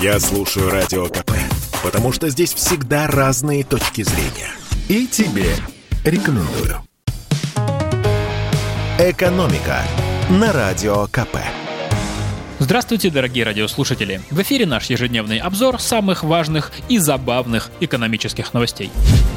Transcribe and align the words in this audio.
Я 0.00 0.18
слушаю 0.18 0.70
Радио 0.70 1.08
КП, 1.08 1.32
потому 1.82 2.10
что 2.10 2.30
здесь 2.30 2.54
всегда 2.54 3.06
разные 3.06 3.64
точки 3.64 4.00
зрения. 4.02 4.50
И 4.88 5.06
тебе 5.06 5.54
рекомендую. 6.04 6.82
«Экономика» 8.98 9.82
на 10.30 10.54
Радио 10.54 11.06
КП. 11.08 11.36
Здравствуйте, 12.62 13.10
дорогие 13.10 13.44
радиослушатели! 13.44 14.20
В 14.30 14.42
эфире 14.42 14.66
наш 14.66 14.90
ежедневный 14.90 15.38
обзор 15.38 15.80
самых 15.80 16.22
важных 16.22 16.72
и 16.90 16.98
забавных 16.98 17.70
экономических 17.80 18.52
новостей. 18.52 18.90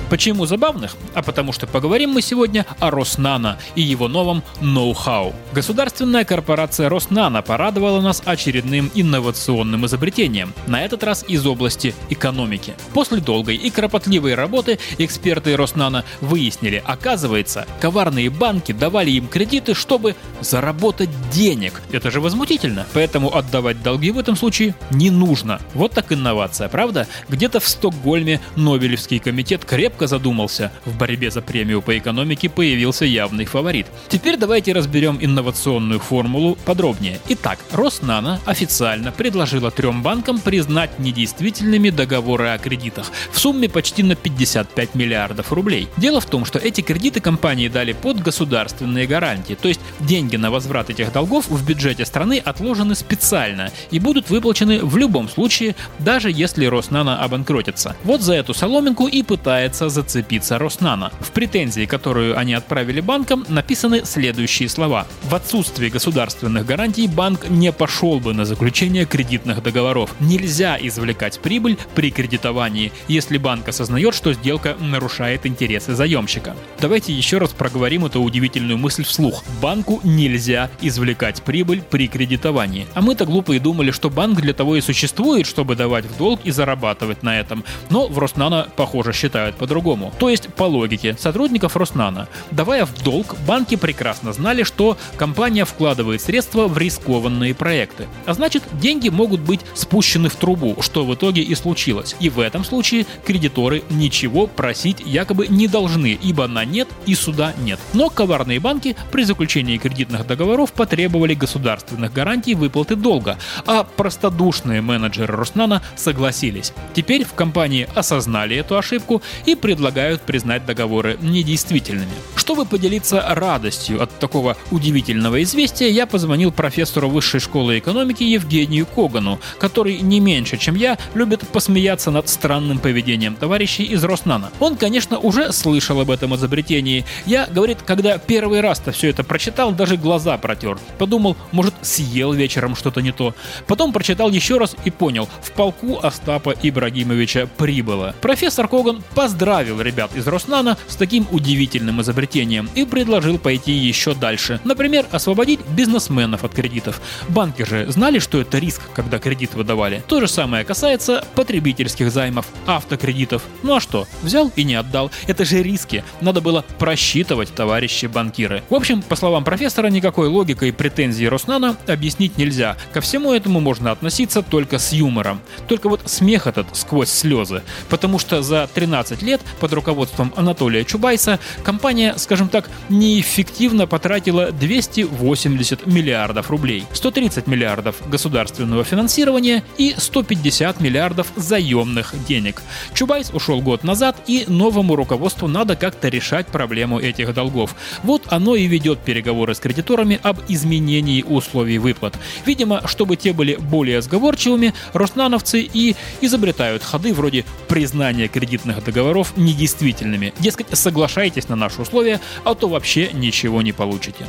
Почему 0.09 0.45
забавных? 0.45 0.97
А 1.13 1.23
потому 1.23 1.53
что 1.53 1.65
поговорим 1.65 2.11
мы 2.11 2.21
сегодня 2.21 2.65
о 2.79 2.91
Роснано 2.91 3.57
и 3.75 3.81
его 3.81 4.09
новом 4.09 4.43
ноу-хау. 4.59 5.33
Государственная 5.53 6.25
корпорация 6.25 6.89
Роснано 6.89 7.41
порадовала 7.41 8.01
нас 8.01 8.21
очередным 8.25 8.91
инновационным 8.93 9.85
изобретением, 9.85 10.53
на 10.67 10.83
этот 10.83 11.03
раз 11.03 11.23
из 11.25 11.45
области 11.47 11.95
экономики. 12.09 12.73
После 12.93 13.21
долгой 13.21 13.55
и 13.55 13.69
кропотливой 13.69 14.35
работы 14.35 14.79
эксперты 14.97 15.55
Роснано 15.55 16.03
выяснили, 16.19 16.83
оказывается, 16.85 17.65
коварные 17.79 18.29
банки 18.29 18.73
давали 18.73 19.11
им 19.11 19.27
кредиты, 19.27 19.73
чтобы 19.73 20.15
заработать 20.41 21.09
денег. 21.31 21.81
Это 21.91 22.11
же 22.11 22.19
возмутительно. 22.19 22.85
Поэтому 22.93 23.12
поэтому 23.13 23.35
отдавать 23.37 23.83
долги 23.83 24.09
в 24.09 24.17
этом 24.17 24.35
случае 24.35 24.73
не 24.89 25.11
нужно. 25.11 25.59
Вот 25.75 25.91
так 25.91 26.11
инновация, 26.11 26.67
правда? 26.67 27.07
Где-то 27.29 27.59
в 27.59 27.67
Стокгольме 27.67 28.39
Нобелевский 28.55 29.19
комитет 29.19 29.65
крепко 29.65 30.07
задумался. 30.07 30.71
В 30.83 30.97
борьбе 30.97 31.29
за 31.29 31.43
премию 31.43 31.83
по 31.83 31.95
экономике 31.95 32.49
появился 32.49 33.05
явный 33.05 33.45
фаворит. 33.45 33.85
Теперь 34.09 34.37
давайте 34.37 34.73
разберем 34.73 35.19
инновационную 35.21 35.99
формулу 35.99 36.57
подробнее. 36.65 37.19
Итак, 37.29 37.59
Роснано 37.71 38.39
официально 38.47 39.11
предложила 39.11 39.69
трем 39.69 40.01
банкам 40.01 40.39
признать 40.39 40.97
недействительными 40.97 41.91
договоры 41.91 42.47
о 42.47 42.57
кредитах 42.57 43.11
в 43.31 43.39
сумме 43.39 43.69
почти 43.69 44.01
на 44.01 44.15
55 44.15 44.95
миллиардов 44.95 45.53
рублей. 45.53 45.87
Дело 45.97 46.19
в 46.19 46.25
том, 46.25 46.45
что 46.45 46.57
эти 46.57 46.81
кредиты 46.81 47.19
компании 47.19 47.67
дали 47.67 47.93
под 47.93 48.23
государственные 48.23 49.05
гарантии, 49.05 49.53
то 49.53 49.67
есть 49.67 49.81
деньги 49.99 50.35
на 50.35 50.49
возврат 50.49 50.89
этих 50.89 51.13
долгов 51.13 51.47
в 51.47 51.63
бюджете 51.63 52.05
страны 52.05 52.41
отложены 52.43 52.95
специально 53.03 53.69
и 53.91 53.99
будут 53.99 54.29
выплачены 54.29 54.79
в 54.79 54.97
любом 54.97 55.27
случае, 55.27 55.75
даже 55.99 56.31
если 56.31 56.65
Роснано 56.65 57.21
обанкротится. 57.23 57.95
Вот 58.03 58.21
за 58.21 58.33
эту 58.33 58.53
соломинку 58.53 59.07
и 59.07 59.23
пытается 59.23 59.89
зацепиться 59.89 60.57
Роснано. 60.57 61.11
В 61.19 61.31
претензии, 61.31 61.85
которую 61.85 62.37
они 62.37 62.53
отправили 62.53 63.01
банкам, 63.01 63.45
написаны 63.49 64.05
следующие 64.05 64.69
слова. 64.69 65.05
В 65.23 65.35
отсутствии 65.35 65.89
государственных 65.89 66.65
гарантий 66.65 67.07
банк 67.07 67.49
не 67.49 67.71
пошел 67.71 68.19
бы 68.19 68.33
на 68.33 68.45
заключение 68.45 69.05
кредитных 69.05 69.61
договоров. 69.61 70.15
Нельзя 70.19 70.77
извлекать 70.79 71.39
прибыль 71.39 71.77
при 71.95 72.11
кредитовании, 72.11 72.91
если 73.07 73.37
банк 73.37 73.67
осознает, 73.67 74.15
что 74.15 74.33
сделка 74.33 74.75
нарушает 74.79 75.45
интересы 75.45 75.93
заемщика. 75.93 76.55
Давайте 76.79 77.13
еще 77.13 77.37
раз 77.37 77.51
проговорим 77.51 78.05
эту 78.05 78.21
удивительную 78.21 78.77
мысль 78.77 79.03
вслух. 79.03 79.43
Банку 79.61 79.99
нельзя 80.03 80.69
извлекать 80.81 81.41
прибыль 81.41 81.81
при 81.81 82.07
кредитовании. 82.07 82.87
А 82.93 83.01
мы-то 83.01 83.25
глупые 83.25 83.59
думали, 83.59 83.91
что 83.91 84.09
банк 84.09 84.39
для 84.41 84.53
того 84.53 84.75
и 84.75 84.81
существует, 84.81 85.47
чтобы 85.47 85.75
давать 85.75 86.05
в 86.05 86.17
долг 86.17 86.41
и 86.43 86.51
зарабатывать 86.51 87.23
на 87.23 87.39
этом. 87.39 87.63
Но 87.89 88.07
в 88.07 88.19
Роснано, 88.19 88.67
похоже, 88.75 89.13
считают 89.13 89.55
по-другому. 89.55 90.13
То 90.19 90.29
есть, 90.29 90.47
по 90.53 90.63
логике 90.63 91.15
сотрудников 91.19 91.75
Роснано, 91.75 92.27
давая 92.51 92.85
в 92.85 93.03
долг, 93.03 93.35
банки 93.47 93.75
прекрасно 93.75 94.33
знали, 94.33 94.63
что 94.63 94.97
компания 95.17 95.65
вкладывает 95.65 96.21
средства 96.21 96.67
в 96.67 96.77
рискованные 96.77 97.55
проекты. 97.55 98.07
А 98.25 98.33
значит, 98.33 98.63
деньги 98.73 99.09
могут 99.09 99.41
быть 99.41 99.61
спущены 99.73 100.29
в 100.29 100.35
трубу, 100.35 100.77
что 100.81 101.05
в 101.05 101.13
итоге 101.15 101.41
и 101.41 101.55
случилось. 101.55 102.15
И 102.19 102.29
в 102.29 102.39
этом 102.39 102.63
случае 102.63 103.05
кредиторы 103.25 103.83
ничего 103.89 104.47
просить 104.47 105.01
якобы 105.03 105.47
не 105.47 105.67
должны, 105.67 106.17
ибо 106.21 106.47
на 106.47 106.63
нет 106.65 106.87
и 107.05 107.15
суда 107.15 107.53
нет. 107.63 107.79
Но 107.93 108.09
коварные 108.09 108.59
банки 108.59 108.95
при 109.11 109.23
заключении 109.23 109.77
кредитных 109.77 110.27
договоров 110.27 110.73
потребовали 110.73 111.33
государственных 111.33 112.13
гарантий 112.13 112.53
выплат 112.53 112.82
выплаты 112.83 112.95
долга, 112.95 113.37
а 113.65 113.83
простодушные 113.83 114.81
менеджеры 114.81 115.35
Роснана 115.35 115.81
согласились. 115.95 116.73
Теперь 116.93 117.23
в 117.23 117.33
компании 117.33 117.87
осознали 117.95 118.55
эту 118.57 118.77
ошибку 118.77 119.21
и 119.45 119.55
предлагают 119.55 120.21
признать 120.21 120.65
договоры 120.65 121.17
недействительными. 121.21 122.11
Чтобы 122.43 122.65
поделиться 122.65 123.23
радостью 123.25 124.03
от 124.03 124.19
такого 124.19 124.57
удивительного 124.69 125.41
известия, 125.43 125.87
я 125.87 126.05
позвонил 126.05 126.51
профессору 126.51 127.07
Высшей 127.07 127.39
школы 127.39 127.79
экономики 127.79 128.23
Евгению 128.23 128.85
Когану, 128.85 129.39
который 129.59 129.99
не 130.01 130.19
меньше, 130.19 130.57
чем 130.57 130.75
я, 130.75 130.97
любит 131.13 131.47
посмеяться 131.47 132.11
над 132.11 132.27
странным 132.27 132.79
поведением 132.79 133.35
товарищей 133.35 133.83
из 133.83 134.03
Роснана. 134.03 134.51
Он, 134.59 134.75
конечно, 134.75 135.19
уже 135.19 135.53
слышал 135.53 136.01
об 136.01 136.11
этом 136.11 136.35
изобретении. 136.35 137.05
Я, 137.25 137.47
говорит, 137.47 137.77
когда 137.85 138.17
первый 138.17 138.59
раз-то 138.59 138.91
все 138.91 139.09
это 139.09 139.23
прочитал, 139.23 139.71
даже 139.71 139.95
глаза 139.95 140.37
протер. 140.37 140.77
Подумал, 140.97 141.37
может, 141.53 141.73
съел 141.81 142.33
вечером 142.33 142.75
что-то 142.75 142.99
не 142.99 143.13
то. 143.13 143.33
Потом 143.67 143.93
прочитал 143.93 144.29
еще 144.29 144.57
раз 144.57 144.75
и 144.83 144.91
понял, 144.91 145.29
в 145.41 145.53
полку 145.53 145.97
Остапа 146.03 146.53
Ибрагимовича 146.61 147.47
прибыло. 147.55 148.13
Профессор 148.19 148.67
Коган 148.67 149.01
поздравил 149.15 149.79
ребят 149.79 150.13
из 150.13 150.27
Роснана 150.27 150.77
с 150.89 150.97
таким 150.97 151.25
удивительным 151.31 152.01
изобретением 152.01 152.32
и 152.33 152.85
предложил 152.85 153.37
пойти 153.37 153.71
еще 153.71 154.13
дальше. 154.15 154.59
Например, 154.63 155.05
освободить 155.11 155.59
бизнесменов 155.69 156.43
от 156.43 156.53
кредитов. 156.53 156.99
Банки 157.29 157.63
же 157.63 157.89
знали, 157.91 158.19
что 158.19 158.41
это 158.41 158.57
риск, 158.57 158.81
когда 158.95 159.19
кредит 159.19 159.53
выдавали. 159.53 160.03
То 160.07 160.19
же 160.19 160.27
самое 160.27 160.65
касается 160.65 161.25
потребительских 161.35 162.11
займов, 162.11 162.47
автокредитов. 162.65 163.43
Ну 163.61 163.75
а 163.75 163.79
что, 163.79 164.07
взял 164.21 164.51
и 164.55 164.63
не 164.63 164.75
отдал. 164.75 165.11
Это 165.27 165.45
же 165.45 165.61
риски. 165.61 166.03
Надо 166.21 166.41
было 166.41 166.65
просчитывать, 166.79 167.53
товарищи 167.53 168.07
банкиры. 168.07 168.63
В 168.69 168.75
общем, 168.75 169.01
по 169.01 169.15
словам 169.15 169.43
профессора, 169.43 169.87
никакой 169.87 170.27
логикой 170.27 170.73
претензий 170.73 171.27
Роснана 171.27 171.77
объяснить 171.87 172.37
нельзя. 172.37 172.77
Ко 172.93 173.01
всему 173.01 173.31
этому 173.31 173.59
можно 173.59 173.91
относиться 173.91 174.41
только 174.41 174.79
с 174.79 174.91
юмором. 174.91 175.39
Только 175.67 175.87
вот 175.89 176.01
смех 176.05 176.47
этот 176.47 176.75
сквозь 176.75 177.09
слезы. 177.09 177.61
Потому 177.89 178.19
что 178.19 178.41
за 178.41 178.67
13 178.73 179.21
лет 179.21 179.41
под 179.59 179.73
руководством 179.73 180.33
Анатолия 180.35 180.83
Чубайса 180.83 181.39
компания, 181.63 182.15
скажем 182.23 182.49
так, 182.49 182.69
неэффективно 182.89 183.85
потратила 183.87 184.51
280 184.51 185.85
миллиардов 185.85 186.49
рублей. 186.49 186.85
130 186.93 187.47
миллиардов 187.47 187.95
государственного 188.09 188.83
финансирования 188.83 189.63
и 189.77 189.93
150 189.97 190.79
миллиардов 190.79 191.27
заемных 191.35 192.13
денег. 192.27 192.61
Чубайс 192.93 193.29
ушел 193.31 193.61
год 193.61 193.83
назад, 193.83 194.17
и 194.27 194.45
новому 194.47 194.95
руководству 194.95 195.47
надо 195.47 195.75
как-то 195.75 196.07
решать 196.07 196.47
проблему 196.47 196.99
этих 196.99 197.33
долгов. 197.33 197.75
Вот 198.03 198.23
оно 198.29 198.55
и 198.55 198.65
ведет 198.65 198.99
переговоры 198.99 199.53
с 199.53 199.59
кредиторами 199.59 200.19
об 200.23 200.39
изменении 200.47 201.23
условий 201.23 201.77
выплат. 201.77 202.17
Видимо, 202.45 202.81
чтобы 202.87 203.15
те 203.15 203.33
были 203.33 203.55
более 203.55 204.01
сговорчивыми, 204.01 204.73
роснановцы 204.93 205.61
и 205.61 205.95
изобретают 206.21 206.83
ходы 206.83 207.13
вроде 207.13 207.45
признания 207.67 208.27
кредитных 208.27 208.83
договоров 208.83 209.33
недействительными. 209.35 210.33
Дескать, 210.39 210.67
соглашайтесь 210.71 211.49
на 211.49 211.55
наши 211.55 211.81
условия, 211.81 212.12
а 212.43 212.55
то 212.55 212.67
вообще 212.67 213.11
ничего 213.13 213.61
не 213.61 213.71
получите. 213.71 214.25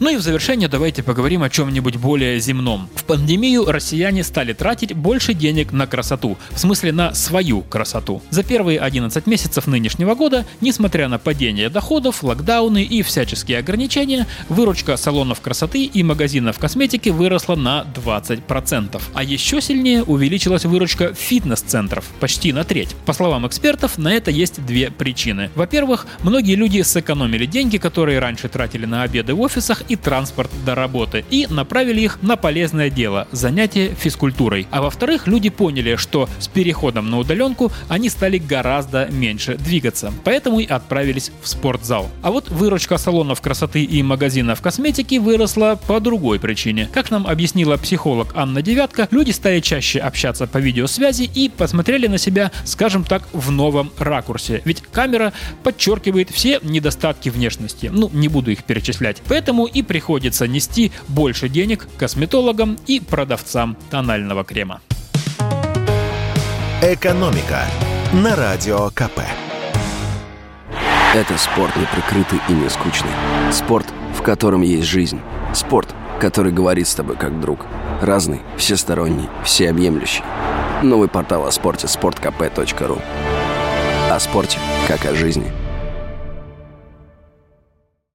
Ну 0.00 0.08
и 0.08 0.16
в 0.16 0.22
завершение 0.22 0.66
давайте 0.66 1.02
поговорим 1.02 1.42
о 1.42 1.50
чем-нибудь 1.50 1.96
более 1.96 2.40
земном. 2.40 2.88
В 2.94 3.04
пандемию 3.04 3.66
россияне 3.66 4.24
стали 4.24 4.54
тратить 4.54 4.94
больше 4.94 5.34
денег 5.34 5.72
на 5.72 5.86
красоту, 5.86 6.38
в 6.52 6.58
смысле 6.58 6.92
на 6.92 7.12
свою 7.12 7.60
красоту. 7.60 8.22
За 8.30 8.42
первые 8.42 8.80
11 8.80 9.26
месяцев 9.26 9.66
нынешнего 9.66 10.14
года, 10.14 10.46
несмотря 10.62 11.06
на 11.08 11.18
падение 11.18 11.68
доходов, 11.68 12.22
локдауны 12.22 12.82
и 12.82 13.02
всяческие 13.02 13.58
ограничения, 13.58 14.26
выручка 14.48 14.96
салонов 14.96 15.42
красоты 15.42 15.84
и 15.84 16.02
магазинов 16.02 16.58
косметики 16.58 17.10
выросла 17.10 17.54
на 17.54 17.84
20%. 17.94 19.02
А 19.12 19.22
еще 19.22 19.60
сильнее 19.60 20.02
увеличилась 20.02 20.64
выручка 20.64 21.12
фитнес-центров, 21.12 22.06
почти 22.20 22.54
на 22.54 22.64
треть. 22.64 22.96
По 23.04 23.12
словам 23.12 23.46
экспертов, 23.46 23.98
на 23.98 24.14
это 24.14 24.30
есть 24.30 24.64
две 24.64 24.90
причины. 24.90 25.50
Во-первых, 25.54 26.06
многие 26.22 26.54
люди 26.54 26.80
сэкономили 26.80 27.44
деньги, 27.44 27.76
которые 27.76 28.18
раньше 28.18 28.48
тратили 28.48 28.86
на 28.86 29.02
обеды 29.02 29.34
в 29.34 29.42
офисах 29.42 29.82
и 29.90 29.96
транспорт 29.96 30.50
до 30.64 30.76
работы 30.76 31.24
и 31.30 31.48
направили 31.50 32.00
их 32.00 32.22
на 32.22 32.36
полезное 32.36 32.90
дело– 32.90 33.26
занятие 33.32 33.94
физкультурой. 33.94 34.68
А 34.70 34.80
во-вторых, 34.80 35.26
люди 35.26 35.50
поняли, 35.50 35.96
что 35.96 36.28
с 36.38 36.46
переходом 36.46 37.10
на 37.10 37.18
удаленку 37.18 37.72
они 37.88 38.08
стали 38.08 38.38
гораздо 38.38 39.08
меньше 39.10 39.56
двигаться, 39.56 40.12
поэтому 40.24 40.60
и 40.60 40.66
отправились 40.66 41.32
в 41.42 41.48
спортзал. 41.48 42.08
А 42.22 42.30
вот 42.30 42.48
выручка 42.50 42.98
салонов 42.98 43.40
красоты 43.40 43.82
и 43.82 44.00
магазинов 44.02 44.62
косметики 44.62 45.18
выросла 45.18 45.78
по 45.88 45.98
другой 45.98 46.38
причине. 46.38 46.88
Как 46.94 47.10
нам 47.10 47.26
объяснила 47.26 47.76
психолог 47.76 48.32
Анна 48.36 48.62
Девятка, 48.62 49.08
люди 49.10 49.32
стали 49.32 49.58
чаще 49.58 49.98
общаться 49.98 50.46
по 50.46 50.58
видеосвязи 50.58 51.24
и 51.34 51.48
посмотрели 51.48 52.06
на 52.06 52.18
себя, 52.18 52.52
скажем 52.64 53.02
так, 53.02 53.24
в 53.32 53.50
новом 53.50 53.90
ракурсе. 53.98 54.62
Ведь 54.64 54.82
камера 54.82 55.32
подчеркивает 55.64 56.30
все 56.30 56.60
недостатки 56.62 57.28
внешности. 57.28 57.90
Ну, 57.92 58.08
не 58.12 58.28
буду 58.28 58.52
их 58.52 58.62
перечислять. 58.62 59.20
Поэтому 59.26 59.66
и 59.66 59.79
и 59.80 59.82
приходится 59.82 60.46
нести 60.46 60.92
больше 61.08 61.48
денег 61.48 61.88
косметологам 61.96 62.78
и 62.86 63.00
продавцам 63.00 63.76
тонального 63.90 64.44
крема. 64.44 64.80
«Экономика» 66.82 67.64
на 68.12 68.36
Радио 68.36 68.90
КП. 68.90 69.20
Это 71.14 71.36
спорт 71.38 71.74
неприкрытый 71.76 72.40
и 72.48 72.52
не 72.52 72.68
скучный. 72.70 73.10
Спорт, 73.52 73.86
в 74.16 74.22
котором 74.22 74.62
есть 74.62 74.86
жизнь. 74.86 75.20
Спорт, 75.54 75.94
который 76.20 76.52
говорит 76.52 76.86
с 76.86 76.94
тобой 76.94 77.16
как 77.16 77.40
друг. 77.40 77.66
Разный, 78.00 78.40
всесторонний, 78.56 79.28
всеобъемлющий. 79.44 80.22
Новый 80.82 81.08
портал 81.08 81.46
о 81.46 81.52
спорте– 81.52 81.86
sportkp.ru 81.88 83.02
О 84.10 84.20
спорте, 84.20 84.58
как 84.88 85.04
о 85.04 85.14
жизни– 85.14 85.50